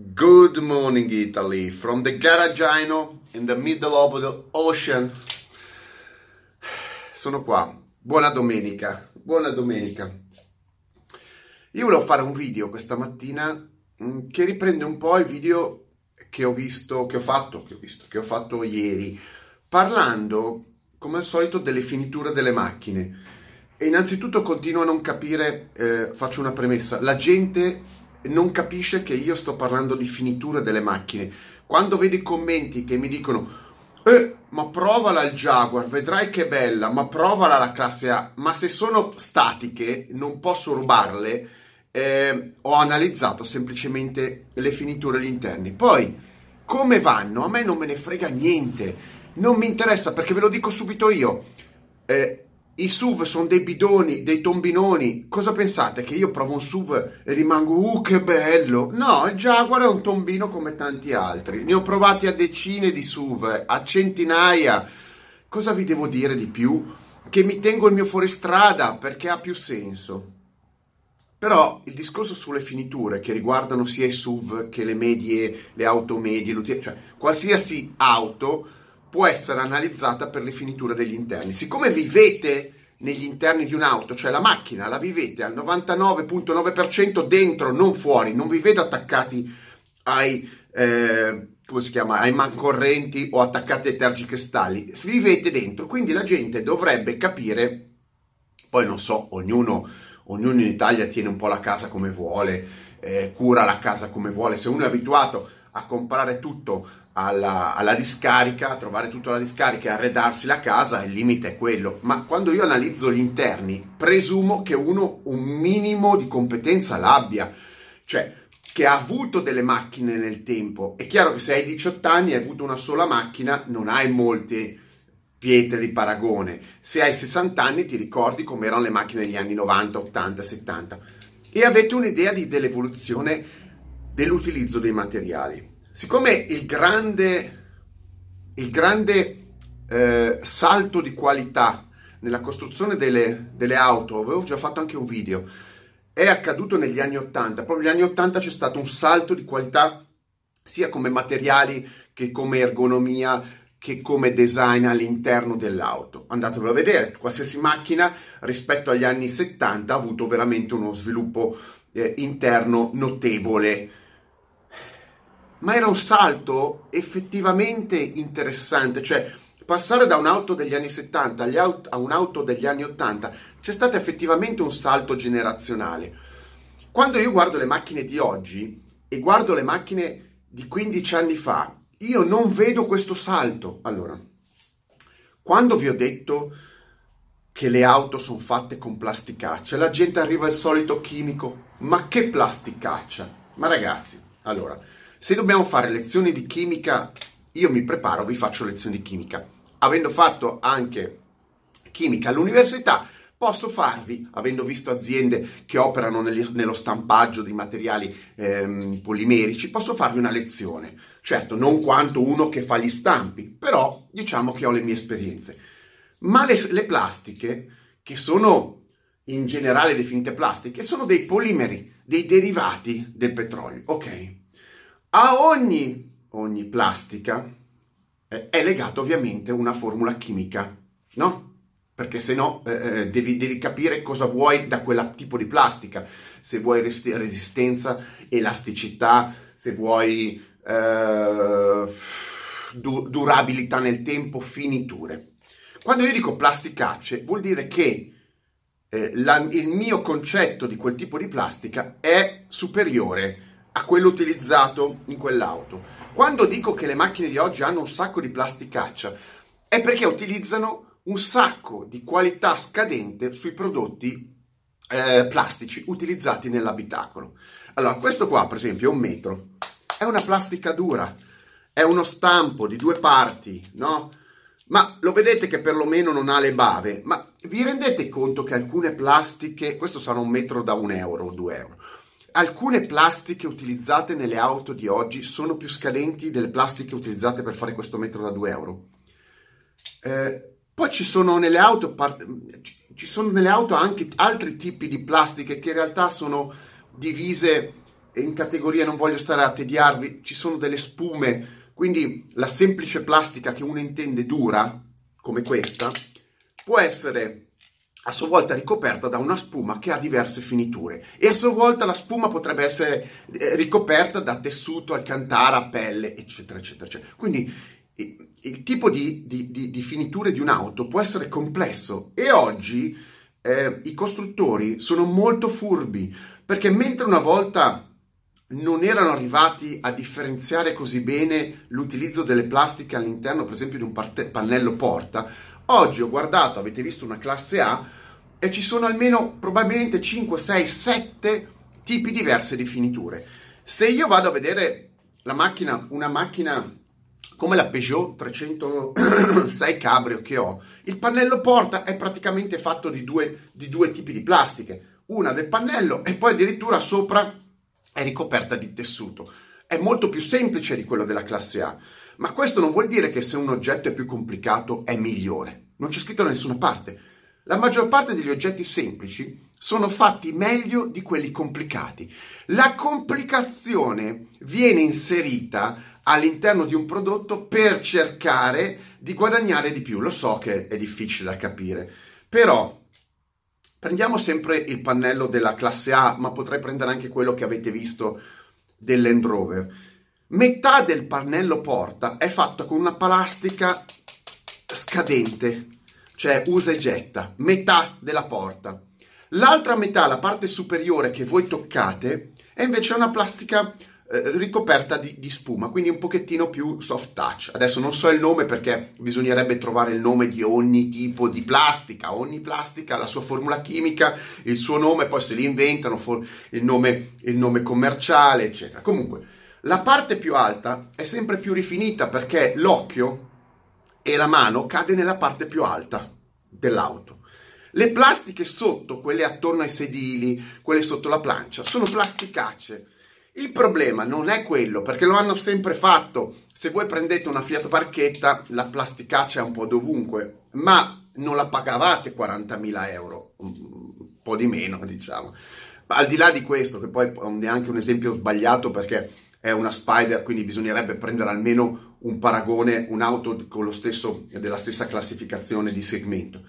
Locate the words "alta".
420.34-420.90, 425.64-426.10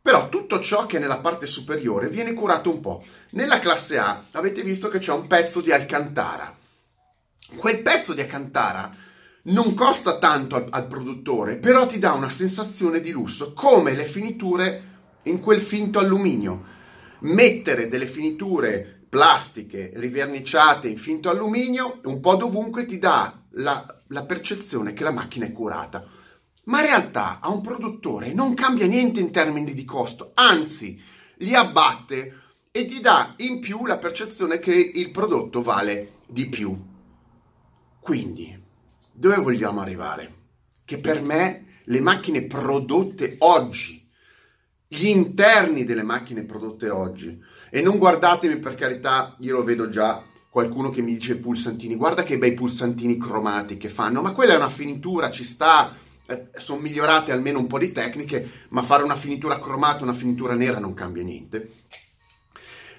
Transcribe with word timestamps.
Però 0.00 0.28
tutto 0.28 0.60
ciò 0.60 0.86
che 0.86 0.98
è 0.98 1.00
nella 1.00 1.18
parte 1.18 1.46
superiore 1.46 2.08
viene 2.08 2.32
curato 2.32 2.70
un 2.70 2.80
po'. 2.80 3.04
Nella 3.30 3.58
classe 3.58 3.98
A 3.98 4.22
avete 4.32 4.62
visto 4.62 4.88
che 4.88 4.98
c'è 4.98 5.12
un 5.12 5.26
pezzo 5.26 5.60
di 5.60 5.72
Alcantara. 5.72 6.56
Quel 7.56 7.82
pezzo 7.82 8.14
di 8.14 8.20
Alcantara 8.20 8.94
non 9.42 9.74
costa 9.74 10.18
tanto 10.18 10.54
al, 10.54 10.66
al 10.70 10.86
produttore, 10.86 11.56
però 11.56 11.86
ti 11.86 11.98
dà 11.98 12.12
una 12.12 12.30
sensazione 12.30 13.00
di 13.00 13.10
lusso, 13.10 13.52
come 13.52 13.94
le 13.94 14.04
finiture 14.04 14.82
in 15.24 15.40
quel 15.40 15.60
finto 15.60 15.98
alluminio. 15.98 16.74
Mettere 17.20 17.88
delle 17.88 18.06
finiture 18.06 18.95
plastiche 19.08 19.92
riverniciate 19.94 20.88
in 20.88 20.98
finto 20.98 21.30
alluminio 21.30 22.00
un 22.04 22.20
po' 22.20 22.36
dovunque 22.36 22.86
ti 22.86 22.98
dà 22.98 23.42
la, 23.50 24.02
la 24.08 24.24
percezione 24.24 24.92
che 24.92 25.04
la 25.04 25.12
macchina 25.12 25.46
è 25.46 25.52
curata 25.52 26.06
ma 26.66 26.80
in 26.80 26.86
realtà 26.86 27.40
a 27.40 27.48
un 27.50 27.60
produttore 27.60 28.32
non 28.32 28.54
cambia 28.54 28.86
niente 28.86 29.20
in 29.20 29.30
termini 29.30 29.74
di 29.74 29.84
costo, 29.84 30.32
anzi 30.34 31.00
li 31.38 31.54
abbatte 31.54 32.40
e 32.70 32.84
ti 32.84 33.00
dà 33.00 33.34
in 33.38 33.60
più 33.60 33.86
la 33.86 33.98
percezione 33.98 34.58
che 34.58 34.74
il 34.74 35.10
prodotto 35.10 35.62
vale 35.62 36.14
di 36.26 36.48
più. 36.48 36.76
Quindi, 38.00 38.62
dove 39.12 39.36
vogliamo 39.36 39.80
arrivare? 39.80 40.34
Che 40.84 40.98
per 40.98 41.22
me 41.22 41.80
le 41.84 42.00
macchine 42.00 42.42
prodotte 42.42 43.36
oggi, 43.38 44.04
gli 44.88 45.06
interni 45.06 45.84
delle 45.84 46.02
macchine 46.02 46.42
prodotte 46.42 46.90
oggi, 46.90 47.40
e 47.76 47.82
non 47.82 47.98
guardatemi 47.98 48.56
per 48.56 48.74
carità, 48.74 49.36
io 49.40 49.56
lo 49.56 49.62
vedo 49.62 49.90
già 49.90 50.24
qualcuno 50.48 50.88
che 50.88 51.02
mi 51.02 51.12
dice 51.12 51.36
pulsantini, 51.36 51.94
guarda 51.94 52.22
che 52.22 52.38
bei 52.38 52.54
pulsantini 52.54 53.18
cromati 53.18 53.76
che 53.76 53.90
fanno, 53.90 54.22
ma 54.22 54.32
quella 54.32 54.54
è 54.54 54.56
una 54.56 54.70
finitura, 54.70 55.30
ci 55.30 55.44
sta, 55.44 55.94
eh, 56.24 56.46
sono 56.56 56.80
migliorate 56.80 57.32
almeno 57.32 57.58
un 57.58 57.66
po' 57.66 57.78
di 57.78 57.92
tecniche, 57.92 58.50
ma 58.70 58.82
fare 58.82 59.02
una 59.02 59.14
finitura 59.14 59.58
cromata, 59.58 60.04
una 60.04 60.14
finitura 60.14 60.54
nera 60.54 60.78
non 60.78 60.94
cambia 60.94 61.22
niente. 61.22 61.70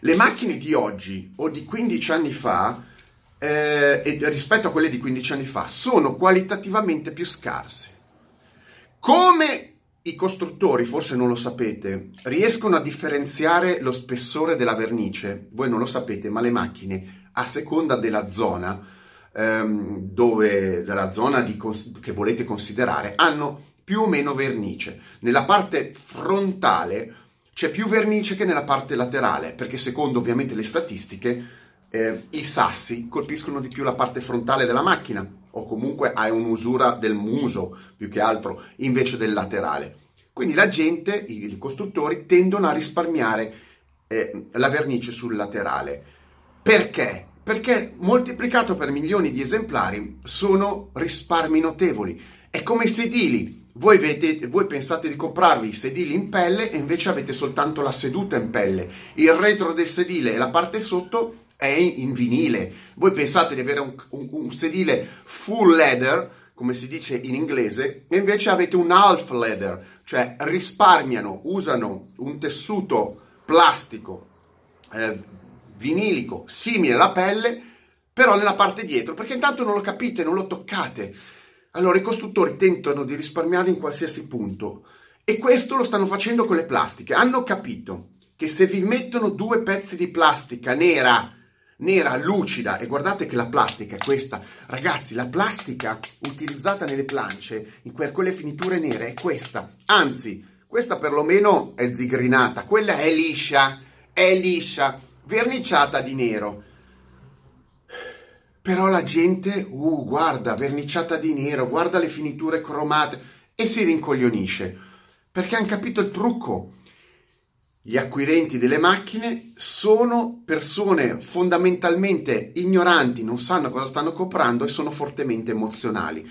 Le 0.02 0.16
macchine 0.16 0.60
di 0.60 0.76
oggi 0.76 1.34
o 1.38 1.50
di 1.50 1.66
15 1.66 2.12
anni 2.12 2.32
fa, 2.32 2.84
eh, 3.40 4.04
rispetto 4.30 4.68
a 4.68 4.72
quelle 4.72 4.92
di 4.92 5.00
15 5.00 5.34
anni 5.34 5.46
fa, 5.48 5.66
sono 5.66 6.16
qualitativamente 6.16 7.14
più 7.14 7.26
scarse. 7.26 7.98
Come 9.00 9.77
i 10.10 10.16
costruttori, 10.16 10.86
forse 10.86 11.16
non 11.16 11.28
lo 11.28 11.36
sapete, 11.36 12.12
riescono 12.24 12.76
a 12.76 12.82
differenziare 12.82 13.80
lo 13.82 13.92
spessore 13.92 14.56
della 14.56 14.76
vernice, 14.76 15.48
voi 15.52 15.70
non 15.70 15.80
lo 15.80 15.86
sapete, 15.86 16.30
ma 16.30 16.42
le 16.42 16.50
macchine, 16.50 17.30
a 17.34 17.46
seconda 17.46 17.98
della 17.98 18.30
zona, 18.30 18.86
ehm, 19.34 20.00
dove 20.00 20.84
la 20.86 21.12
zona 21.12 21.46
cons- 21.58 21.92
che 22.00 22.12
volete 22.12 22.44
considerare 22.44 23.14
hanno 23.16 23.62
più 23.84 24.02
o 24.02 24.08
meno 24.08 24.34
vernice. 24.34 25.00
Nella 25.20 25.44
parte 25.44 25.94
frontale 25.94 27.14
c'è 27.54 27.70
più 27.70 27.88
vernice 27.88 28.36
che 28.36 28.46
nella 28.46 28.64
parte 28.64 28.96
laterale, 28.96 29.52
perché 29.52 29.78
secondo 29.78 30.20
ovviamente 30.20 30.56
le 30.56 30.64
statistiche 30.64 31.46
eh, 31.90 32.24
i 32.32 32.44
sassi 32.44 33.08
colpiscono 33.10 33.60
di 33.60 33.70
più 33.70 33.84
la 33.84 33.94
parte 33.96 34.22
frontale 34.22 34.66
della 34.66 34.82
macchina 34.82 35.26
o 35.58 35.64
comunque 35.66 36.12
hai 36.14 36.32
un'usura 36.32 36.92
del 36.92 37.14
muso 37.14 37.78
più 37.96 38.10
che 38.10 38.20
altro 38.20 38.62
invece 38.78 39.18
del 39.18 39.34
laterale. 39.34 39.96
Quindi 40.34 40.54
la 40.54 40.70
gente, 40.70 41.16
i 41.16 41.58
costruttori 41.58 42.26
tendono 42.26 42.68
a 42.68 42.74
risparmiare 42.74 43.54
eh, 44.08 44.48
la 44.52 44.70
vernice 44.70 45.12
sul 45.12 45.36
laterale. 45.36 46.04
Perché? 46.62 47.28
perché 47.48 47.94
moltiplicato 47.96 48.76
per 48.76 48.92
milioni 48.92 49.32
di 49.32 49.40
esemplari 49.40 50.20
sono 50.26 50.90
risparmi 50.92 51.62
notevoli. 51.62 52.22
È 52.50 52.62
come 52.62 52.84
i 52.84 52.90
sedili. 52.90 53.68
Voi, 53.72 53.98
vedete, 54.00 54.48
voi, 54.48 54.66
pensate 54.66 55.08
di 55.08 55.16
comprarvi 55.16 55.70
i 55.70 55.74
sedili 55.74 56.14
in 56.14 56.28
pelle 56.28 56.70
e 56.70 56.76
invece 56.76 57.08
avete 57.08 57.32
soltanto 57.32 57.82
la 57.82 57.94
seduta 57.94 58.36
in 58.36 58.50
pelle. 58.50 58.90
Il 59.14 59.32
retro 59.32 59.72
del 59.72 59.88
sedile 59.88 60.34
e 60.34 60.38
la 60.38 60.50
parte 60.50 60.82
sotto 60.82 61.46
è 61.58 61.66
in 61.66 62.14
vinile. 62.14 62.72
Voi 62.96 63.12
pensate 63.12 63.56
di 63.56 63.62
avere 63.62 63.80
un, 63.82 63.96
un, 64.10 64.28
un 64.32 64.52
sedile 64.54 65.06
full 65.24 65.76
leather, 65.76 66.32
come 66.54 66.74
si 66.74 66.88
dice 66.88 67.18
in 67.18 67.34
inglese, 67.34 68.06
e 68.08 68.18
invece 68.18 68.50
avete 68.50 68.76
un 68.76 68.92
half 68.92 69.32
leather, 69.32 70.02
cioè 70.06 70.36
risparmiano, 70.40 71.42
usano 71.44 72.12
un 72.18 72.40
tessuto 72.40 73.22
plastico 73.44 74.28
eh, 74.94 75.18
vinilico 75.78 76.44
simile 76.48 76.94
alla 76.94 77.12
pelle, 77.12 77.62
però 78.14 78.36
nella 78.36 78.56
parte 78.56 78.86
dietro, 78.86 79.14
perché 79.14 79.34
intanto 79.34 79.64
non 79.64 79.74
lo 79.74 79.82
capite, 79.82 80.24
non 80.24 80.34
lo 80.34 80.48
toccate. 80.48 81.16
Allora 81.72 81.98
i 81.98 82.02
costruttori 82.02 82.56
tentano 82.56 83.04
di 83.04 83.16
risparmiare 83.16 83.70
in 83.70 83.78
qualsiasi 83.78 84.28
punto 84.28 84.84
e 85.24 85.38
questo 85.38 85.76
lo 85.76 85.84
stanno 85.84 86.08
facendo 86.08 86.46
con 86.46 86.56
le 86.56 86.66
plastiche. 86.66 87.14
Hanno 87.14 87.44
capito 87.44 88.10
che 88.36 88.48
se 88.48 88.66
vi 88.66 88.82
mettono 88.82 89.30
due 89.30 89.62
pezzi 89.62 89.96
di 89.96 90.08
plastica 90.08 90.74
nera, 90.74 91.37
nera, 91.78 92.16
lucida, 92.18 92.78
e 92.78 92.88
guardate 92.88 93.26
che 93.26 93.36
la 93.36 93.48
plastica 93.48 93.96
è 93.96 94.00
questa, 94.00 94.42
ragazzi, 94.68 95.14
la 95.14 95.26
plastica 95.28 96.00
utilizzata 96.28 96.86
nelle 96.86 97.04
plance, 97.04 97.74
in 97.84 97.94
quelle 97.94 98.32
finiture 98.32 98.80
nere, 98.80 99.08
è 99.08 99.14
questa. 99.14 99.76
Anzi, 99.86 100.46
questa 100.66 100.98
perlomeno 100.98 101.74
è 101.76 101.94
zigrinata, 101.94 102.64
quella 102.64 102.98
è 102.98 103.12
liscia, 103.12 103.82
è 104.12 104.36
liscia, 104.36 105.00
verniciata 105.24 106.02
di 106.02 106.16
nero. 106.16 106.64
Però 108.62 108.88
la 108.88 109.04
gente, 109.04 109.66
uh, 109.70 110.04
guarda, 110.06 110.56
verniciata 110.56 111.16
di 111.16 111.34
nero, 111.34 111.70
guarda 111.70 112.00
le 112.00 112.10
finiture 112.10 112.62
cromate 112.62 113.36
e 113.56 113.66
si 113.66 113.84
rincoglionisce 113.84 114.86
perché 115.38 115.56
hanno 115.56 115.68
capito 115.68 116.02
il 116.02 116.10
trucco. 116.10 116.72
Gli 117.90 117.96
acquirenti 117.96 118.58
delle 118.58 118.80
macchine 118.80 119.54
sono 119.56 120.42
persone 120.44 121.22
fondamentalmente 121.22 122.52
ignoranti, 122.56 123.24
non 123.24 123.40
sanno 123.40 123.72
cosa 123.72 123.86
stanno 123.86 124.12
comprando 124.12 124.66
e 124.66 124.68
sono 124.68 124.92
fortemente 124.92 125.52
emozionali. 125.52 126.30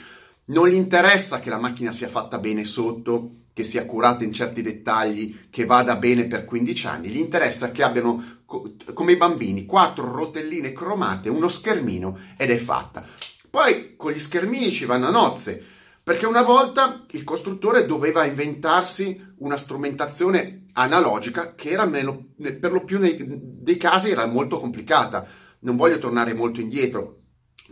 Non 0.48 0.68
gli 0.68 0.75
interessa 0.75 1.40
che 1.40 1.48
la 1.48 1.58
macchina 1.58 1.92
sia 1.92 2.08
fatta 2.08 2.36
bene 2.36 2.66
sotto, 2.66 3.44
che 3.54 3.62
sia 3.62 3.86
curata 3.86 4.22
in 4.22 4.34
certi 4.34 4.60
dettagli, 4.60 5.48
che 5.48 5.64
vada 5.64 5.96
bene 5.96 6.26
per 6.26 6.44
15 6.44 6.86
anni, 6.88 7.08
gli 7.08 7.16
interessa 7.16 7.70
che 7.70 7.82
abbiano, 7.82 8.42
come 8.44 9.12
i 9.12 9.16
bambini, 9.16 9.64
quattro 9.64 10.12
rotelline 10.12 10.72
cromate, 10.72 11.30
uno 11.30 11.48
schermino 11.48 12.18
ed 12.36 12.50
è 12.50 12.58
fatta. 12.58 13.02
Poi 13.48 13.94
con 13.96 14.12
gli 14.12 14.20
schermini 14.20 14.70
ci 14.70 14.84
vanno 14.84 15.06
a 15.06 15.10
nozze, 15.10 15.64
perché 16.06 16.25
una 16.25 16.42
volta 16.42 17.04
il 17.10 17.25
costruttore 17.25 17.84
doveva 17.84 18.25
inventarsi 18.25 19.34
una 19.38 19.56
strumentazione 19.56 20.66
analogica 20.75 21.56
che 21.56 21.70
era 21.70 21.84
meno, 21.84 22.26
per 22.60 22.70
lo 22.70 22.84
più 22.84 23.00
nei 23.00 23.16
dei 23.18 23.76
casi 23.76 24.10
era 24.10 24.25
molto 24.25 24.60
complicata. 24.60 25.26
Non 25.62 25.75
voglio 25.75 25.98
tornare 25.98 26.32
molto 26.32 26.60
indietro, 26.60 27.22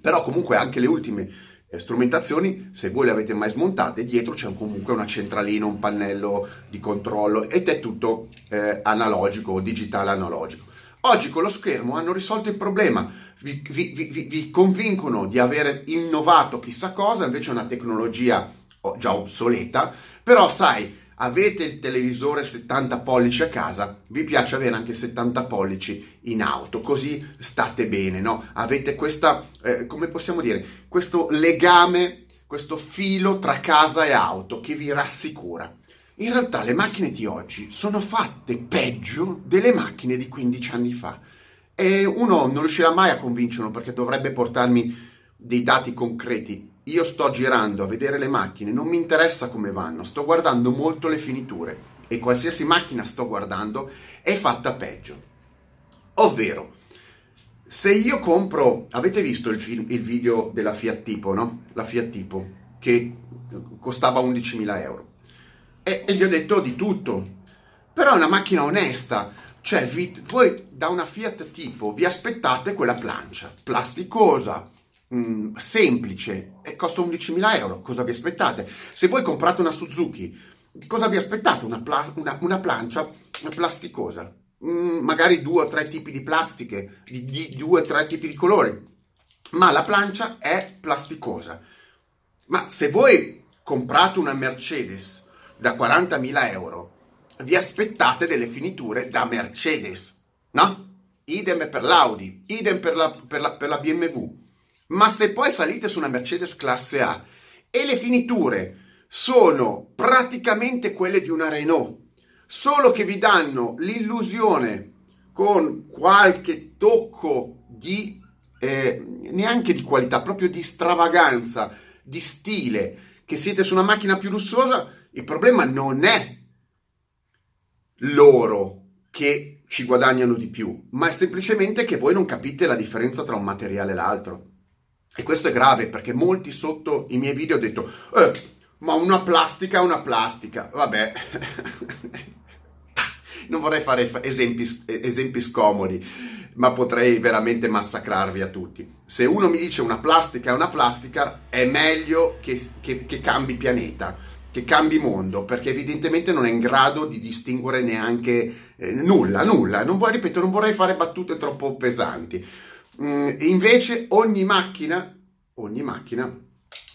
però 0.01 0.21
comunque 0.25 0.57
anche 0.57 0.81
le 0.81 0.89
ultime 0.89 1.31
eh, 1.69 1.79
strumentazioni, 1.79 2.71
se 2.73 2.91
voi 2.91 3.05
le 3.05 3.13
avete 3.13 3.35
mai 3.35 3.51
smontate, 3.51 4.05
dietro 4.05 4.33
c'è 4.33 4.53
comunque 4.53 4.95
una 4.95 5.07
centralina, 5.07 5.67
un 5.67 5.79
pannello 5.79 6.49
di 6.69 6.81
controllo 6.81 7.49
ed 7.49 7.69
è 7.69 7.79
tutto 7.79 8.31
eh, 8.49 8.81
analogico, 8.83 9.61
digitale 9.61 10.11
analogico. 10.11 10.65
Oggi 11.03 11.31
con 11.31 11.45
lo 11.45 11.49
schermo 11.49 11.95
hanno 11.95 12.13
risolto 12.13 12.49
il 12.49 12.57
problema, 12.57 13.13
vi, 13.45 13.93
vi, 13.93 14.09
vi, 14.11 14.23
vi 14.23 14.51
convincono 14.51 15.27
di 15.27 15.39
aver 15.39 15.83
innovato 15.87 16.61
chissà 16.61 16.93
cosa, 16.93 17.27
invece 17.27 17.51
è 17.51 17.53
una 17.53 17.67
tecnologia 17.67 18.51
già 18.97 19.15
obsoleta, 19.15 19.93
però 20.23 20.49
sai, 20.49 20.97
avete 21.17 21.65
il 21.65 21.79
televisore 21.79 22.47
70 22.47 22.99
pollici 23.01 23.43
a 23.43 23.49
casa, 23.49 24.01
vi 24.09 24.25
piace 24.25 24.55
avere 24.57 24.75
anche 24.75 24.95
70 24.95 25.45
pollici 25.45 26.19
in 26.23 26.43
auto, 26.43 26.81
così 26.81 27.27
state 27.39 27.87
bene, 27.87 28.21
no? 28.21 28.45
Avete 28.55 28.95
questa, 28.95 29.47
eh, 29.63 29.87
come 29.87 30.09
possiamo 30.09 30.41
dire, 30.41 30.65
questo 30.89 31.29
legame, 31.31 32.25
questo 32.47 32.79
filo 32.79 33.39
tra 33.39 33.61
casa 33.61 34.07
e 34.07 34.13
auto 34.13 34.61
che 34.61 34.75
vi 34.75 34.91
rassicura. 34.91 35.71
In 36.19 36.33
realtà 36.33 36.63
le 36.63 36.75
macchine 36.75 37.11
di 37.11 37.27
oggi 37.27 37.71
sono 37.71 38.01
fatte 38.01 38.57
peggio 38.57 39.41
delle 39.45 39.75
macchine 39.75 40.17
di 40.17 40.29
15 40.29 40.71
anni 40.73 40.93
fa 40.93 41.33
e 41.75 42.05
uno 42.05 42.47
non 42.47 42.61
riuscirà 42.61 42.93
mai 42.93 43.11
a 43.11 43.19
convincerlo 43.19 43.71
perché 43.71 43.93
dovrebbe 43.93 44.31
portarmi 44.33 44.97
dei 45.37 45.63
dati 45.63 45.93
concreti 45.93 46.73
io 46.85 47.03
sto 47.03 47.31
girando 47.31 47.85
a 47.85 47.87
vedere 47.87 48.19
le 48.19 48.29
macchine, 48.29 48.71
non 48.71 48.87
mi 48.87 48.97
interessa 48.97 49.49
come 49.49 49.71
vanno, 49.71 50.05
sto 50.05 50.25
guardando 50.25 50.71
molto 50.71 51.09
le 51.09 51.19
finiture 51.19 51.93
e 52.09 52.19
qualsiasi 52.19 52.65
macchina 52.65 53.05
sto 53.05 53.27
guardando 53.27 53.91
è 54.21 54.35
fatta 54.35 54.75
peggio. 54.75 55.33
Ovvero, 56.15 56.75
se 57.67 57.93
io 57.93 58.21
compro, 58.21 58.87
avete 58.91 59.23
visto 59.23 59.49
il, 59.49 59.59
film, 59.59 59.87
il 59.89 60.03
video 60.03 60.51
della 60.53 60.75
Fiat 60.75 61.03
Tipo, 61.03 61.33
no? 61.33 61.63
La 61.73 61.85
Fiat 61.85 62.11
Tipo, 62.11 62.47
che 62.79 63.17
costava 63.81 64.21
11.000 64.21 64.83
euro. 64.83 65.09
E, 65.83 66.05
e, 66.07 66.15
gli 66.15 66.23
ho 66.23 66.29
detto 66.29 66.61
di 66.61 66.77
tutto, 66.77 67.27
però 67.95 68.13
è 68.13 68.17
una 68.17 68.29
macchina 68.29 68.63
onesta, 68.63 69.33
cioè 69.65 69.87
vi, 69.87 70.23
voi 70.27 70.67
da 70.69 70.89
una 70.89 71.07
Fiat 71.07 71.51
Tipo 71.51 71.95
vi 71.95 72.05
aspettate 72.05 72.75
quella 72.75 72.93
plancia, 72.93 73.51
plasticosa, 73.63 74.69
mh, 75.09 75.17
mm, 75.17 75.55
semplice 75.57 76.57
e 76.63 76.77
costa 76.77 77.01
11.000 77.01 77.57
euro, 77.57 77.81
cosa 77.81 78.03
vi 78.03 78.11
aspettate? 78.11 78.69
Se 78.93 79.09
voi 79.09 79.23
comprate 79.23 79.63
una 79.63 79.73
Suzuki, 79.73 80.39
cosa 80.87 81.09
vi 81.09 81.17
aspettate? 81.17 81.65
Una, 81.65 81.81
pla- 81.81 82.13
una, 82.17 82.37
una 82.43 82.59
plancia 82.59 83.11
plasticosa, 83.55 84.37
mm, 84.63 84.99
magari 84.99 85.41
due 85.41 85.63
o 85.65 85.69
tre 85.69 85.89
tipi 85.89 86.11
di 86.11 86.21
plastiche, 86.21 87.01
di, 87.07 87.25
di 87.25 87.55
due 87.57 87.81
o 87.81 87.85
tre 87.85 88.05
tipi 88.05 88.29
di 88.29 88.35
colori, 88.35 88.87
ma 89.53 89.71
la 89.71 89.83
plancia 89.83 90.37
è 90.39 90.77
plasticosa. 90.79 91.59
Ma 92.49 92.69
se 92.69 92.91
voi 92.91 93.47
comprate 93.63 94.19
una 94.19 94.35
Mercedes 94.35 95.27
da 95.57 95.75
40.000 95.75 96.53
euro, 96.53 96.94
vi 97.39 97.57
aspettate 97.57 98.27
delle 98.27 98.47
finiture 98.47 99.09
da 99.09 99.25
Mercedes, 99.25 100.23
no? 100.53 100.93
Idem 101.25 101.69
per 101.69 101.83
l'Audi, 101.83 102.45
idem 102.47 102.79
per 102.79 102.95
la, 102.95 103.11
per 103.11 103.41
la, 103.41 103.57
per 103.57 103.69
la 103.69 103.79
BMW. 103.79 104.43
Ma 104.89 105.09
se 105.09 105.33
poi 105.33 105.51
salite 105.51 105.89
su 105.89 105.99
una 105.99 106.09
Mercedes 106.09 106.55
classe 106.55 107.01
A 107.01 107.25
e 107.71 107.85
le 107.85 107.97
finiture 107.97 108.79
sono 109.09 109.91
praticamente 109.95 110.93
quelle 110.93 111.21
di 111.21 111.31
una 111.31 111.49
Renault, 111.49 111.99
solo 112.47 112.93
che 112.93 113.05
vi 113.05 113.19
danno 113.19 113.75
l'illusione 113.79 114.93
con 115.33 115.89
qualche 115.89 116.77
tocco 116.77 117.65
di 117.69 118.23
eh, 118.61 119.05
neanche 119.33 119.73
di 119.73 119.83
qualità, 119.83 120.23
proprio 120.23 120.49
di 120.49 120.63
stravaganza, 120.63 121.77
di 122.03 122.21
stile, 122.21 122.99
che 123.25 123.37
siete 123.37 123.65
su 123.65 123.73
una 123.75 123.83
macchina 123.83 124.17
più 124.17 124.31
lussuosa, 124.31 124.93
il 125.11 125.25
problema 125.25 125.65
non 125.65 126.05
è 126.05 126.43
loro 127.99 128.83
che 129.11 129.63
ci 129.69 129.85
guadagnano 129.85 130.35
di 130.35 130.49
più, 130.49 130.89
ma 130.91 131.09
è 131.09 131.13
semplicemente 131.13 131.85
che 131.85 131.97
voi 131.97 132.15
non 132.15 132.25
capite 132.25 132.67
la 132.67 132.75
differenza 132.75 133.25
tra 133.25 133.37
un 133.37 133.45
materiale 133.45 133.93
e 133.93 133.95
l'altro. 133.95 134.47
E 135.17 135.23
questo 135.23 135.49
è 135.49 135.53
grave 135.53 135.89
perché 135.89 136.13
molti 136.13 136.51
sotto 136.51 137.07
i 137.11 137.19
miei 137.19 137.35
video 137.35 137.57
hanno 137.57 137.67
detto, 137.67 137.91
eh, 138.17 138.33
ma 138.79 138.95
una 138.95 139.21
plastica 139.21 139.79
è 139.79 139.83
una 139.83 140.01
plastica. 140.01 140.71
Vabbè, 140.73 141.13
non 143.49 143.61
vorrei 143.61 143.83
fare 143.83 144.11
esempi, 144.23 144.69
esempi 144.87 145.41
scomodi, 145.41 146.05
ma 146.55 146.73
potrei 146.73 147.19
veramente 147.19 147.69
massacrarvi 147.69 148.41
a 148.41 148.49
tutti. 148.49 148.93
Se 149.05 149.25
uno 149.25 149.49
mi 149.49 149.59
dice 149.59 149.83
una 149.83 149.99
plastica 149.99 150.51
è 150.51 150.55
una 150.55 150.69
plastica, 150.69 151.43
è 151.49 151.65
meglio 151.65 152.39
che, 152.41 152.61
che, 152.81 153.07
che 153.07 153.21
cambi 153.21 153.55
pianeta, 153.55 154.17
che 154.55 154.63
cambi 154.63 155.01
mondo, 155.01 155.45
perché 155.45 155.71
evidentemente 155.71 156.31
non 156.31 156.47
è 156.47 156.49
in 156.49 156.61
grado 156.61 157.07
di 157.07 157.19
distinguere 157.19 157.83
neanche 157.83 158.55
eh, 158.77 158.93
nulla, 158.93 159.43
nulla. 159.43 159.83
Non 159.83 159.99
vorrei, 159.99 160.15
ripeto, 160.15 160.39
non 160.39 160.53
vorrei 160.53 160.73
fare 160.73 160.95
battute 160.95 161.37
troppo 161.37 161.75
pesanti. 161.75 162.47
Mm, 163.03 163.31
invece 163.41 164.07
ogni 164.11 164.45
macchina, 164.45 165.13
ogni 165.55 165.83
macchina 165.83 166.33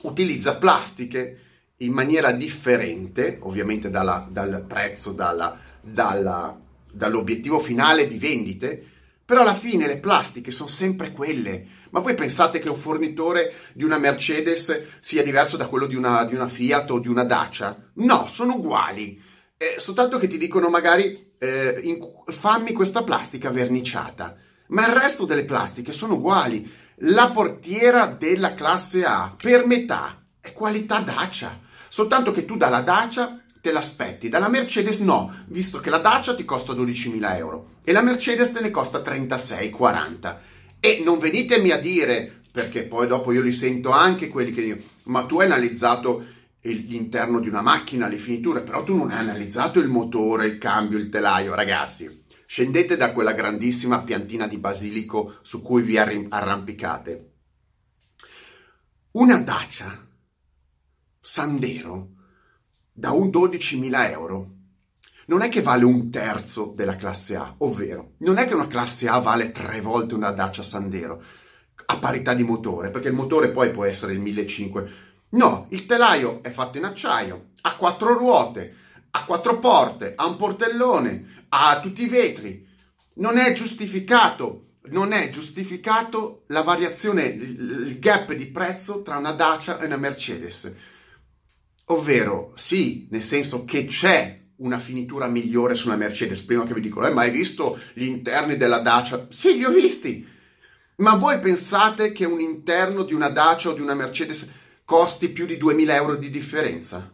utilizza 0.04 0.56
plastiche 0.56 1.40
in 1.80 1.92
maniera 1.92 2.32
differente, 2.32 3.40
ovviamente 3.42 3.90
dalla, 3.90 4.26
dal 4.32 4.64
prezzo, 4.66 5.12
dalla, 5.12 5.60
dalla, 5.82 6.58
dall'obiettivo 6.90 7.60
finale 7.60 8.08
di 8.08 8.18
vendite, 8.18 8.82
però 9.26 9.42
alla 9.42 9.54
fine 9.54 9.86
le 9.86 9.98
plastiche 9.98 10.52
sono 10.52 10.70
sempre 10.70 11.12
quelle. 11.12 11.68
Ma 11.92 12.00
voi 12.00 12.14
pensate 12.14 12.60
che 12.60 12.70
un 12.70 12.76
fornitore 12.76 13.54
di 13.74 13.84
una 13.84 13.98
Mercedes 13.98 14.86
sia 15.00 15.24
diverso 15.24 15.58
da 15.58 15.68
quello 15.68 15.86
di 15.86 15.96
una, 15.96 16.24
di 16.26 16.36
una 16.36 16.48
Fiat 16.48 16.92
o 16.92 17.00
di 17.00 17.08
una 17.08 17.24
Dacia? 17.24 17.76
No, 17.96 18.28
sono 18.28 18.56
uguali. 18.56 19.22
Eh, 19.58 19.76
soltanto 19.78 20.18
che 20.18 20.28
ti 20.28 20.38
dicono 20.38 20.70
magari 20.70 21.34
eh, 21.38 21.80
in, 21.84 22.00
fammi 22.26 22.74
questa 22.74 23.04
plastica 23.04 23.50
verniciata 23.50 24.38
ma 24.70 24.88
il 24.88 24.94
resto 24.94 25.26
delle 25.26 25.46
plastiche 25.46 25.92
sono 25.92 26.16
uguali. 26.16 26.70
La 27.04 27.32
portiera 27.32 28.08
della 28.08 28.54
classe 28.54 29.06
A 29.06 29.34
per 29.40 29.66
metà 29.66 30.22
è 30.42 30.52
qualità 30.52 31.00
Dacia, 31.00 31.60
soltanto 31.88 32.32
che 32.32 32.46
tu 32.46 32.58
dalla 32.58 32.82
Dacia 32.82 33.42
te 33.62 33.72
l'aspetti, 33.72 34.30
dalla 34.30 34.48
Mercedes 34.48 35.00
no, 35.00 35.34
visto 35.48 35.80
che 35.80 35.90
la 35.90 35.98
Dacia 35.98 36.36
ti 36.36 36.46
costa 36.46 36.74
12.000 36.74 37.36
euro 37.38 37.68
e 37.84 37.92
la 37.92 38.02
Mercedes 38.02 38.52
te 38.52 38.62
ne 38.62 38.72
costa 38.72 39.00
36-40. 39.00 40.36
E 40.80 41.02
non 41.04 41.20
venitemi 41.20 41.72
a 41.72 41.78
dire, 41.78 42.42
perché 42.52 42.84
poi 42.84 43.08
dopo 43.08 43.32
io 43.32 43.42
li 43.42 43.52
sento 43.52 43.92
anche 43.92 44.30
quelli 44.30 44.52
che 44.52 44.62
dicono, 44.62 44.82
ma 45.04 45.26
tu 45.26 45.40
hai 45.40 45.46
analizzato 45.46 46.26
l'interno 46.62 47.40
di 47.40 47.48
una 47.48 47.62
macchina, 47.62 48.08
le 48.08 48.18
finiture, 48.18 48.62
però 48.62 48.84
tu 48.84 48.96
non 48.96 49.12
hai 49.12 49.20
analizzato 49.20 49.80
il 49.80 49.88
motore, 49.88 50.46
il 50.46 50.58
cambio, 50.58 50.98
il 50.98 51.10
telaio, 51.10 51.56
ragazzi 51.56 52.20
Scendete 52.52 52.98
da 52.98 53.14
quella 53.14 53.34
grandissima 53.34 54.02
piantina 54.02 54.48
di 54.48 54.58
basilico 54.58 55.38
su 55.44 55.62
cui 55.62 55.84
vi 55.84 56.00
arrampicate. 56.00 57.34
Una 59.12 59.38
Dacia 59.38 60.08
Sandero 61.22 62.10
da 62.92 63.12
un 63.12 63.28
12.000 63.28 64.10
euro 64.10 64.56
non 65.30 65.44
è 65.44 65.50
che 65.50 65.62
vale 65.62 65.86
un 65.86 66.10
terzo 66.10 66.74
della 66.76 66.96
classe 66.96 67.36
A, 67.36 67.54
ovvero 67.60 68.14
non 68.20 68.38
è 68.38 68.48
che 68.48 68.56
una 68.56 68.68
classe 68.68 69.08
A 69.08 69.20
vale 69.20 69.52
tre 69.52 69.80
volte 69.80 70.16
una 70.16 70.32
Dacia 70.32 70.64
Sandero 70.64 71.22
a 71.86 71.98
parità 71.98 72.34
di 72.34 72.44
motore, 72.44 72.90
perché 72.90 73.08
il 73.10 73.14
motore 73.14 73.50
poi 73.50 73.72
può 73.72 73.84
essere 73.84 74.14
il 74.14 74.20
1500. 74.20 74.92
No, 75.30 75.68
il 75.70 75.86
telaio 75.86 76.42
è 76.42 76.50
fatto 76.50 76.78
in 76.78 76.84
acciaio, 76.84 77.50
ha 77.62 77.76
quattro 77.76 78.16
ruote, 78.18 78.76
ha 79.12 79.24
quattro 79.26 79.60
porte, 79.60 80.14
ha 80.16 80.26
un 80.26 80.36
portellone, 80.36 81.46
ha 81.50 81.80
tutti 81.80 82.04
i 82.04 82.10
vetri. 82.10 82.68
Non 83.16 83.38
è 83.38 83.54
giustificato, 83.54 84.78
non 84.90 85.14
è 85.14 85.30
giustificato 85.30 86.44
la 86.48 86.62
variazione, 86.62 87.24
il 87.24 87.98
gap 88.00 88.34
di 88.34 88.46
prezzo 88.48 89.04
tra 89.04 89.18
una 89.18 89.32
Dacia 89.32 89.80
e 89.80 89.86
una 89.86 89.98
Mercedes. 89.98 90.76
Ovvero, 91.86 92.54
sì, 92.56 93.08
nel 93.10 93.24
senso 93.24 93.66
che 93.66 93.86
c'è 93.86 94.39
una 94.60 94.80
finitura 94.80 95.28
migliore 95.28 95.76
sulla 95.76 95.96
Mercedes. 95.96 96.42
Prima 96.42 96.66
che 96.66 96.74
vi 96.74 96.82
dicono, 96.82 97.08
eh, 97.08 97.14
ma 97.14 97.22
hai 97.22 97.32
visto 97.32 97.78
gli 97.94 98.06
interni 98.06 98.58
della 98.58 98.80
Dacia? 98.80 99.28
Sì, 99.30 99.56
li 99.56 99.66
ho 99.66 99.72
visti. 99.72 100.28
Ma 100.98 101.16
voi 101.16 101.40
pensate 101.40 102.12
che 102.12 102.26
un 102.26 102.40
interno 102.40 103.04
di 103.04 103.14
una 103.14 103.30
Dacia 103.30 103.70
o 103.70 103.74
di 103.74 103.82
una 103.82 103.94
Mercedes 103.94 104.52
costi 104.84 105.30
più 105.30 105.46
di 105.46 105.58
2000 105.58 105.96
euro 105.96 106.16
di 106.16 106.30
differenza? 106.30 107.12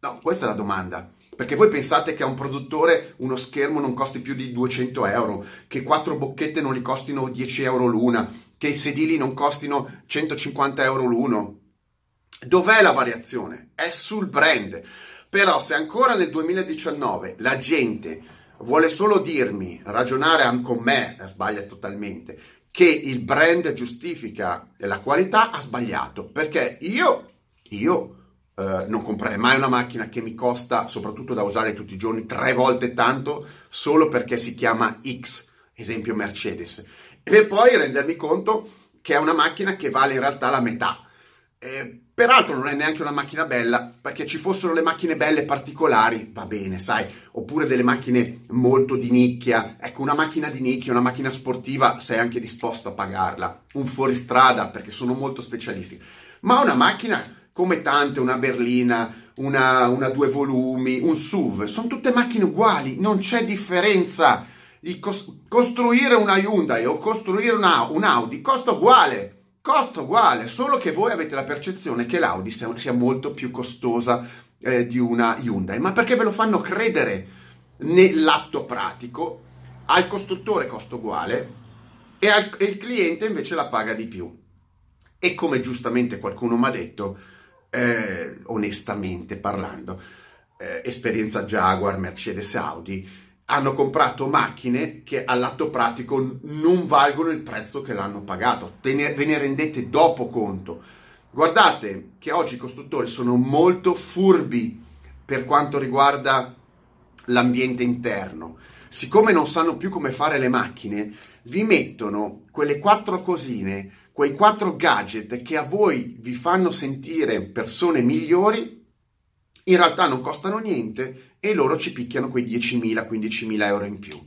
No, 0.00 0.18
questa 0.22 0.46
è 0.46 0.48
la 0.48 0.54
domanda. 0.54 1.10
Perché 1.36 1.54
voi 1.54 1.68
pensate 1.68 2.14
che 2.14 2.22
a 2.22 2.26
un 2.26 2.34
produttore 2.34 3.12
uno 3.18 3.36
schermo 3.36 3.78
non 3.78 3.92
costi 3.92 4.20
più 4.20 4.34
di 4.34 4.52
200 4.52 5.06
euro, 5.06 5.44
che 5.68 5.82
quattro 5.82 6.16
bocchette 6.16 6.62
non 6.62 6.72
gli 6.72 6.80
costino 6.80 7.28
10 7.28 7.62
euro 7.64 7.86
l'una, 7.86 8.32
che 8.56 8.68
i 8.68 8.74
sedili 8.74 9.18
non 9.18 9.34
costino 9.34 10.02
150 10.06 10.82
euro 10.82 11.04
l'uno? 11.04 11.58
Dov'è 12.40 12.80
la 12.80 12.92
variazione? 12.92 13.70
È 13.74 13.90
sul 13.90 14.28
brand. 14.28 14.80
Però 15.36 15.60
se 15.60 15.74
ancora 15.74 16.16
nel 16.16 16.30
2019 16.30 17.34
la 17.40 17.58
gente 17.58 18.22
vuole 18.60 18.88
solo 18.88 19.18
dirmi, 19.18 19.82
ragionare 19.84 20.62
con 20.62 20.78
me, 20.78 21.18
sbaglia 21.26 21.64
totalmente, 21.64 22.38
che 22.70 22.86
il 22.86 23.20
brand 23.20 23.70
giustifica 23.74 24.66
la 24.78 25.00
qualità, 25.00 25.50
ha 25.50 25.60
sbagliato. 25.60 26.24
Perché 26.24 26.78
io, 26.80 27.32
io 27.64 28.12
Uh, 28.56 28.88
non 28.88 29.02
comprerei 29.02 29.36
mai 29.36 29.58
una 29.58 29.68
macchina 29.68 30.08
che 30.08 30.22
mi 30.22 30.34
costa, 30.34 30.86
soprattutto 30.86 31.34
da 31.34 31.42
usare 31.42 31.74
tutti 31.74 31.92
i 31.92 31.98
giorni, 31.98 32.24
tre 32.24 32.54
volte 32.54 32.94
tanto 32.94 33.46
solo 33.68 34.08
perché 34.08 34.38
si 34.38 34.54
chiama 34.54 34.98
X, 35.06 35.48
esempio 35.74 36.14
Mercedes, 36.14 36.88
e 37.22 37.44
poi 37.44 37.76
rendermi 37.76 38.16
conto 38.16 38.70
che 39.02 39.12
è 39.12 39.18
una 39.18 39.34
macchina 39.34 39.76
che 39.76 39.90
vale 39.90 40.14
in 40.14 40.20
realtà 40.20 40.48
la 40.48 40.62
metà. 40.62 41.06
Eh, 41.58 42.05
peraltro 42.16 42.56
non 42.56 42.68
è 42.68 42.74
neanche 42.74 43.02
una 43.02 43.10
macchina 43.10 43.44
bella, 43.44 43.92
perché 44.00 44.24
ci 44.24 44.38
fossero 44.38 44.72
le 44.72 44.80
macchine 44.80 45.16
belle 45.16 45.42
particolari, 45.42 46.30
va 46.32 46.46
bene, 46.46 46.78
sai, 46.78 47.04
oppure 47.32 47.66
delle 47.66 47.82
macchine 47.82 48.44
molto 48.52 48.96
di 48.96 49.10
nicchia. 49.10 49.76
Ecco, 49.78 50.00
una 50.00 50.14
macchina 50.14 50.48
di 50.48 50.62
nicchia, 50.62 50.92
una 50.92 51.02
macchina 51.02 51.30
sportiva, 51.30 52.00
sei 52.00 52.18
anche 52.18 52.40
disposto 52.40 52.88
a 52.88 52.92
pagarla. 52.92 53.64
Un 53.74 53.84
fuoristrada, 53.84 54.68
perché 54.68 54.90
sono 54.90 55.12
molto 55.12 55.42
specialisti. 55.42 56.02
Ma 56.40 56.60
una 56.60 56.72
macchina 56.72 57.22
come 57.52 57.82
tante, 57.82 58.18
una 58.18 58.38
berlina, 58.38 59.14
una, 59.34 59.86
una 59.88 60.08
due 60.08 60.28
volumi, 60.28 61.00
un 61.00 61.16
SUV, 61.16 61.64
sono 61.64 61.86
tutte 61.86 62.14
macchine 62.14 62.44
uguali, 62.44 62.98
non 62.98 63.18
c'è 63.18 63.44
differenza. 63.44 64.46
Cos- 65.00 65.40
costruire 65.48 66.14
una 66.14 66.38
Hyundai 66.38 66.86
o 66.86 66.96
costruire 66.96 67.50
una, 67.50 67.82
un 67.82 68.04
Audi 68.04 68.40
costa 68.40 68.70
uguale, 68.70 69.35
costa 69.66 70.02
uguale, 70.02 70.46
solo 70.46 70.78
che 70.78 70.92
voi 70.92 71.10
avete 71.10 71.34
la 71.34 71.42
percezione 71.42 72.06
che 72.06 72.20
l'Audi 72.20 72.52
sia, 72.52 72.92
molto 72.92 73.32
più 73.32 73.50
costosa 73.50 74.24
eh, 74.60 74.86
di 74.86 74.96
una 74.96 75.38
Hyundai, 75.40 75.80
ma 75.80 75.90
perché 75.90 76.14
ve 76.14 76.22
lo 76.22 76.30
fanno 76.30 76.60
credere 76.60 77.26
nell'atto 77.78 78.64
pratico, 78.64 79.42
al 79.86 80.06
costruttore 80.06 80.68
costa 80.68 80.94
uguale 80.94 81.52
e, 82.20 82.28
al, 82.28 82.54
e 82.56 82.64
il 82.66 82.78
cliente 82.78 83.26
invece 83.26 83.56
la 83.56 83.66
paga 83.66 83.92
di 83.92 84.06
più. 84.06 84.32
E 85.18 85.34
come 85.34 85.60
giustamente 85.60 86.20
qualcuno 86.20 86.56
mi 86.56 86.66
ha 86.66 86.70
detto, 86.70 87.18
eh, 87.68 88.38
onestamente 88.44 89.36
parlando, 89.36 90.00
eh, 90.58 90.80
esperienza 90.84 91.42
Jaguar, 91.42 91.98
Mercedes, 91.98 92.54
Audi, 92.54 93.08
hanno 93.46 93.74
comprato 93.74 94.26
macchine 94.26 95.02
che 95.02 95.24
all'atto 95.24 95.70
pratico 95.70 96.38
non 96.42 96.86
valgono 96.86 97.30
il 97.30 97.40
prezzo 97.40 97.82
che 97.82 97.92
l'hanno 97.92 98.22
pagato, 98.22 98.74
ve 98.82 98.94
ne, 98.94 99.14
ne 99.14 99.38
rendete 99.38 99.88
dopo 99.88 100.28
conto. 100.28 100.82
Guardate 101.30 102.10
che 102.18 102.32
oggi 102.32 102.54
i 102.54 102.58
costruttori 102.58 103.06
sono 103.06 103.36
molto 103.36 103.94
furbi 103.94 104.82
per 105.24 105.44
quanto 105.44 105.78
riguarda 105.78 106.54
l'ambiente 107.26 107.82
interno. 107.82 108.56
Siccome 108.88 109.32
non 109.32 109.46
sanno 109.46 109.76
più 109.76 109.90
come 109.90 110.10
fare 110.10 110.38
le 110.38 110.48
macchine, 110.48 111.14
vi 111.42 111.62
mettono 111.62 112.40
quelle 112.50 112.78
quattro 112.78 113.22
cosine 113.22 114.04
quei 114.16 114.32
quattro 114.32 114.76
gadget 114.76 115.42
che 115.42 115.58
a 115.58 115.62
voi 115.62 116.16
vi 116.18 116.32
fanno 116.32 116.70
sentire 116.70 117.42
persone 117.42 118.00
migliori, 118.00 118.82
in 119.64 119.76
realtà 119.76 120.08
non 120.08 120.22
costano 120.22 120.56
niente 120.56 121.25
e 121.50 121.54
loro 121.54 121.78
ci 121.78 121.92
picchiano 121.92 122.28
quei 122.28 122.44
10.000, 122.44 123.08
15.000 123.08 123.62
euro 123.62 123.84
in 123.84 123.98
più. 123.98 124.18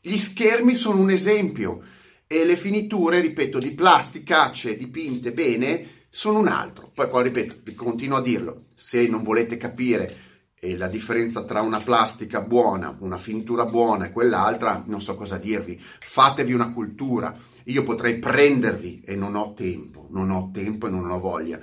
Gli 0.00 0.16
schermi 0.16 0.74
sono 0.74 1.00
un 1.00 1.10
esempio 1.10 1.82
e 2.26 2.44
le 2.44 2.56
finiture, 2.56 3.20
ripeto, 3.20 3.58
di 3.58 3.72
plasticacce 3.72 4.76
dipinte 4.76 5.32
bene 5.32 6.04
sono 6.08 6.38
un 6.38 6.48
altro. 6.48 6.90
Poi 6.94 7.08
qua 7.08 7.22
ripeto, 7.22 7.72
continuo 7.74 8.18
a 8.18 8.22
dirlo, 8.22 8.66
se 8.74 9.06
non 9.06 9.22
volete 9.22 9.56
capire 9.56 10.16
eh, 10.58 10.76
la 10.76 10.88
differenza 10.88 11.44
tra 11.44 11.60
una 11.60 11.78
plastica 11.78 12.40
buona, 12.40 12.96
una 13.00 13.18
finitura 13.18 13.64
buona 13.64 14.06
e 14.06 14.12
quell'altra, 14.12 14.82
non 14.86 15.00
so 15.00 15.16
cosa 15.16 15.36
dirvi. 15.36 15.80
Fatevi 15.98 16.52
una 16.52 16.72
cultura 16.72 17.48
io 17.64 17.82
potrei 17.82 18.18
prendervi 18.18 19.02
e 19.04 19.14
non 19.14 19.36
ho 19.36 19.54
tempo, 19.54 20.06
non 20.10 20.30
ho 20.30 20.50
tempo 20.52 20.86
e 20.86 20.90
non 20.90 21.10
ho 21.10 21.20
voglia. 21.20 21.60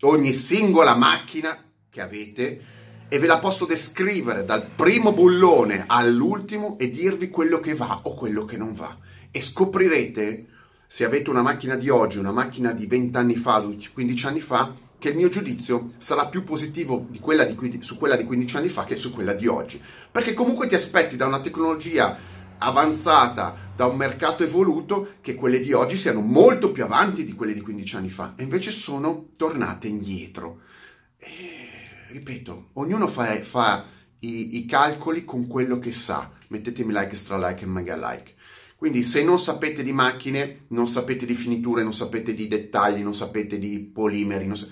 Ogni 0.00 0.32
singola 0.32 0.94
macchina 0.94 1.64
che 1.90 2.00
avete 2.00 2.60
e 3.08 3.18
ve 3.18 3.26
la 3.26 3.38
posso 3.38 3.64
descrivere 3.64 4.44
dal 4.44 4.66
primo 4.74 5.12
bullone 5.12 5.84
all'ultimo 5.86 6.76
e 6.78 6.90
dirvi 6.90 7.30
quello 7.30 7.60
che 7.60 7.74
va 7.74 8.00
o 8.02 8.14
quello 8.14 8.44
che 8.44 8.56
non 8.56 8.74
va. 8.74 8.96
E 9.30 9.40
scoprirete, 9.40 10.46
se 10.86 11.04
avete 11.04 11.30
una 11.30 11.42
macchina 11.42 11.76
di 11.76 11.88
oggi, 11.88 12.18
una 12.18 12.32
macchina 12.32 12.72
di 12.72 12.86
20 12.86 13.16
anni 13.16 13.36
fa, 13.36 13.60
15 13.60 14.26
anni 14.26 14.40
fa, 14.40 14.74
che 14.98 15.10
il 15.10 15.16
mio 15.16 15.28
giudizio 15.28 15.92
sarà 15.98 16.26
più 16.26 16.44
positivo 16.44 17.06
di 17.08 17.20
quella 17.20 17.44
di, 17.44 17.78
su 17.82 17.96
quella 17.96 18.16
di 18.16 18.24
15 18.24 18.56
anni 18.56 18.68
fa 18.68 18.84
che 18.84 18.96
su 18.96 19.12
quella 19.12 19.32
di 19.32 19.46
oggi. 19.46 19.80
Perché 20.10 20.34
comunque 20.34 20.66
ti 20.66 20.74
aspetti 20.74 21.16
da 21.16 21.26
una 21.26 21.40
tecnologia 21.40 22.16
avanzata 22.58 23.66
da 23.76 23.86
un 23.86 23.96
mercato 23.96 24.42
evoluto 24.42 25.14
che 25.20 25.36
quelle 25.36 25.60
di 25.60 25.72
oggi 25.72 25.96
siano 25.96 26.20
molto 26.20 26.72
più 26.72 26.82
avanti 26.82 27.24
di 27.24 27.32
quelle 27.32 27.54
di 27.54 27.60
15 27.60 27.96
anni 27.96 28.10
fa 28.10 28.34
e 28.36 28.42
invece 28.42 28.72
sono 28.72 29.28
tornate 29.36 29.86
indietro. 29.86 30.62
E, 31.16 31.57
ripeto, 32.10 32.70
ognuno 32.74 33.06
fa, 33.06 33.40
fa 33.42 33.86
i, 34.20 34.58
i, 34.58 34.66
calcoli 34.66 35.24
con 35.24 35.46
quello 35.46 35.78
che 35.78 35.92
sa. 35.92 36.30
Mettetemi 36.48 36.92
like, 36.92 37.10
extra 37.10 37.36
like 37.36 37.64
e 37.64 37.66
mega 37.66 37.96
like. 37.96 38.34
Quindi 38.76 39.02
se 39.02 39.24
non 39.24 39.38
sapete 39.38 39.82
di 39.82 39.92
macchine, 39.92 40.66
non 40.68 40.88
sapete 40.88 41.26
di 41.26 41.34
finiture, 41.34 41.82
non 41.82 41.94
sapete 41.94 42.34
di 42.34 42.48
dettagli, 42.48 43.02
non 43.02 43.14
sapete 43.14 43.58
di 43.58 43.78
polimeri, 43.80 44.54
sa- 44.56 44.68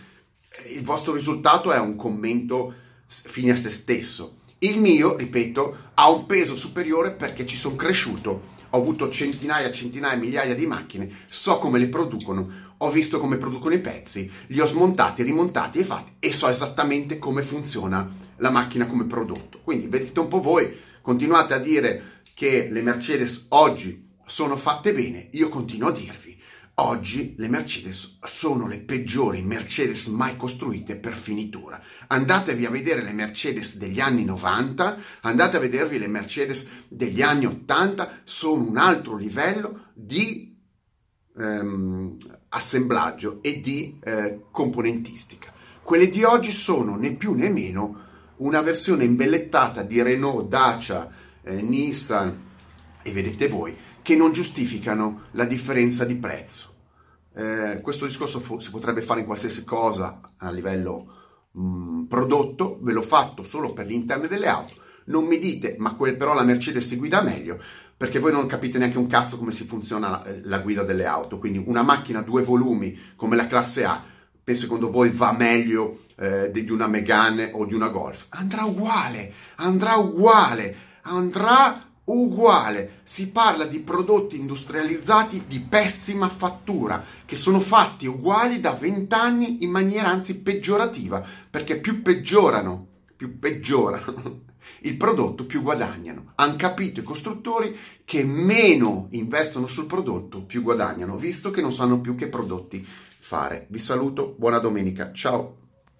il 0.72 0.82
vostro 0.82 1.12
risultato 1.12 1.72
è 1.72 1.78
un 1.78 1.96
commento 1.96 2.74
fine 3.06 3.52
a 3.52 3.56
se 3.56 3.70
stesso 3.70 4.38
il 4.60 4.80
mio, 4.80 5.16
ripeto, 5.16 5.76
ha 5.94 6.08
un 6.08 6.24
peso 6.24 6.56
superiore 6.56 7.12
perché 7.12 7.46
ci 7.46 7.56
sono 7.56 7.76
cresciuto, 7.76 8.54
ho 8.70 8.78
avuto 8.78 9.10
centinaia, 9.10 9.70
centinaia, 9.72 10.16
migliaia 10.16 10.54
di 10.54 10.66
macchine, 10.66 11.24
so 11.28 11.58
come 11.58 11.78
le 11.78 11.88
producono, 11.88 12.48
ho 12.78 12.90
visto 12.90 13.18
come 13.18 13.36
producono 13.36 13.74
i 13.74 13.80
pezzi, 13.80 14.30
li 14.48 14.60
ho 14.60 14.66
smontati, 14.66 15.22
rimontati 15.22 15.78
e 15.78 15.84
fatti 15.84 16.12
e 16.18 16.32
so 16.32 16.48
esattamente 16.48 17.18
come 17.18 17.42
funziona 17.42 18.08
la 18.36 18.50
macchina 18.50 18.86
come 18.86 19.04
prodotto. 19.04 19.60
Quindi 19.62 19.86
vedete 19.86 20.20
un 20.20 20.28
po' 20.28 20.40
voi, 20.40 20.76
continuate 21.00 21.54
a 21.54 21.58
dire 21.58 22.20
che 22.34 22.68
le 22.70 22.82
Mercedes 22.82 23.46
oggi 23.50 24.04
sono 24.26 24.56
fatte 24.56 24.92
bene, 24.92 25.28
io 25.32 25.48
continuo 25.48 25.88
a 25.88 25.92
dirvi 25.92 26.35
Oggi 26.78 27.34
le 27.38 27.48
Mercedes 27.48 28.18
sono 28.22 28.66
le 28.66 28.76
peggiori 28.80 29.40
Mercedes 29.40 30.08
mai 30.08 30.36
costruite 30.36 30.96
per 30.96 31.14
finitura. 31.14 31.80
Andatevi 32.06 32.66
a 32.66 32.70
vedere 32.70 33.02
le 33.02 33.12
Mercedes 33.12 33.78
degli 33.78 33.98
anni 33.98 34.26
90, 34.26 34.98
andate 35.22 35.56
a 35.56 35.60
vedervi 35.60 35.98
le 35.98 36.06
Mercedes 36.06 36.68
degli 36.88 37.22
anni 37.22 37.46
80, 37.46 38.20
sono 38.24 38.62
un 38.62 38.76
altro 38.76 39.16
livello 39.16 39.86
di 39.94 40.54
ehm, 41.34 42.18
assemblaggio 42.50 43.38
e 43.40 43.62
di 43.62 43.98
eh, 44.04 44.42
componentistica. 44.50 45.50
Quelle 45.82 46.10
di 46.10 46.24
oggi 46.24 46.52
sono 46.52 46.96
né 46.96 47.14
più 47.14 47.32
né 47.32 47.48
meno 47.48 48.00
una 48.36 48.60
versione 48.60 49.04
imbellettata 49.04 49.82
di 49.82 50.02
Renault, 50.02 50.46
Dacia, 50.46 51.10
eh, 51.42 51.62
Nissan, 51.62 52.44
e 53.02 53.12
vedete 53.12 53.48
voi 53.48 53.74
che 54.06 54.14
non 54.14 54.32
giustificano 54.32 55.22
la 55.32 55.46
differenza 55.46 56.04
di 56.04 56.14
prezzo. 56.14 56.74
Eh, 57.34 57.80
questo 57.82 58.06
discorso 58.06 58.38
fu- 58.38 58.60
si 58.60 58.70
potrebbe 58.70 59.02
fare 59.02 59.18
in 59.18 59.26
qualsiasi 59.26 59.64
cosa 59.64 60.20
a 60.36 60.48
livello 60.52 61.48
mh, 61.50 61.60
mm, 61.60 62.04
prodotto, 62.04 62.78
ve 62.82 62.92
l'ho 62.92 63.02
fatto 63.02 63.42
solo 63.42 63.72
per 63.72 63.86
gli 63.86 63.94
interni 63.94 64.28
delle 64.28 64.46
auto. 64.46 64.74
Non 65.06 65.24
mi 65.24 65.40
dite, 65.40 65.74
ma 65.78 65.96
quel, 65.96 66.16
però 66.16 66.34
la 66.34 66.44
Mercedes 66.44 66.86
si 66.86 66.94
guida 66.94 67.20
meglio, 67.20 67.60
perché 67.96 68.20
voi 68.20 68.30
non 68.30 68.46
capite 68.46 68.78
neanche 68.78 68.96
un 68.96 69.08
cazzo 69.08 69.38
come 69.38 69.50
si 69.50 69.64
funziona 69.64 70.08
la, 70.08 70.24
la 70.44 70.58
guida 70.60 70.84
delle 70.84 71.04
auto. 71.04 71.40
Quindi 71.40 71.60
una 71.66 71.82
macchina 71.82 72.20
a 72.20 72.22
due 72.22 72.44
volumi 72.44 72.96
come 73.16 73.34
la 73.34 73.48
classe 73.48 73.84
A, 73.84 74.04
secondo 74.52 74.88
voi 74.88 75.10
va 75.10 75.32
meglio 75.32 76.02
eh, 76.14 76.52
di 76.52 76.70
una 76.70 76.86
Megane 76.86 77.50
o 77.52 77.64
di 77.64 77.74
una 77.74 77.88
Golf? 77.88 78.26
Andrà 78.28 78.62
uguale, 78.66 79.32
andrà 79.56 79.96
uguale, 79.96 80.76
andrà 81.02 81.85
uguale. 82.06 83.00
Si 83.04 83.30
parla 83.30 83.64
di 83.64 83.80
prodotti 83.80 84.36
industrializzati 84.36 85.44
di 85.46 85.60
pessima 85.60 86.28
fattura, 86.28 87.04
che 87.24 87.36
sono 87.36 87.60
fatti 87.60 88.06
uguali 88.06 88.60
da 88.60 88.72
vent'anni 88.72 89.62
in 89.64 89.70
maniera 89.70 90.08
anzi 90.08 90.40
peggiorativa, 90.40 91.24
perché 91.48 91.78
più 91.78 92.02
peggiorano, 92.02 92.86
più 93.16 93.38
peggiorano 93.38 94.42
il 94.82 94.96
prodotto, 94.96 95.46
più 95.46 95.62
guadagnano. 95.62 96.32
Hanno 96.36 96.56
capito 96.56 97.00
i 97.00 97.04
costruttori 97.04 97.76
che 98.04 98.24
meno 98.24 99.08
investono 99.10 99.66
sul 99.66 99.86
prodotto, 99.86 100.42
più 100.42 100.62
guadagnano, 100.62 101.16
visto 101.16 101.50
che 101.50 101.60
non 101.60 101.72
sanno 101.72 102.00
più 102.00 102.14
che 102.14 102.28
prodotti 102.28 102.86
fare. 103.18 103.66
Vi 103.70 103.78
saluto, 103.78 104.34
buona 104.38 104.58
domenica, 104.58 105.12
ciao! 105.12 105.65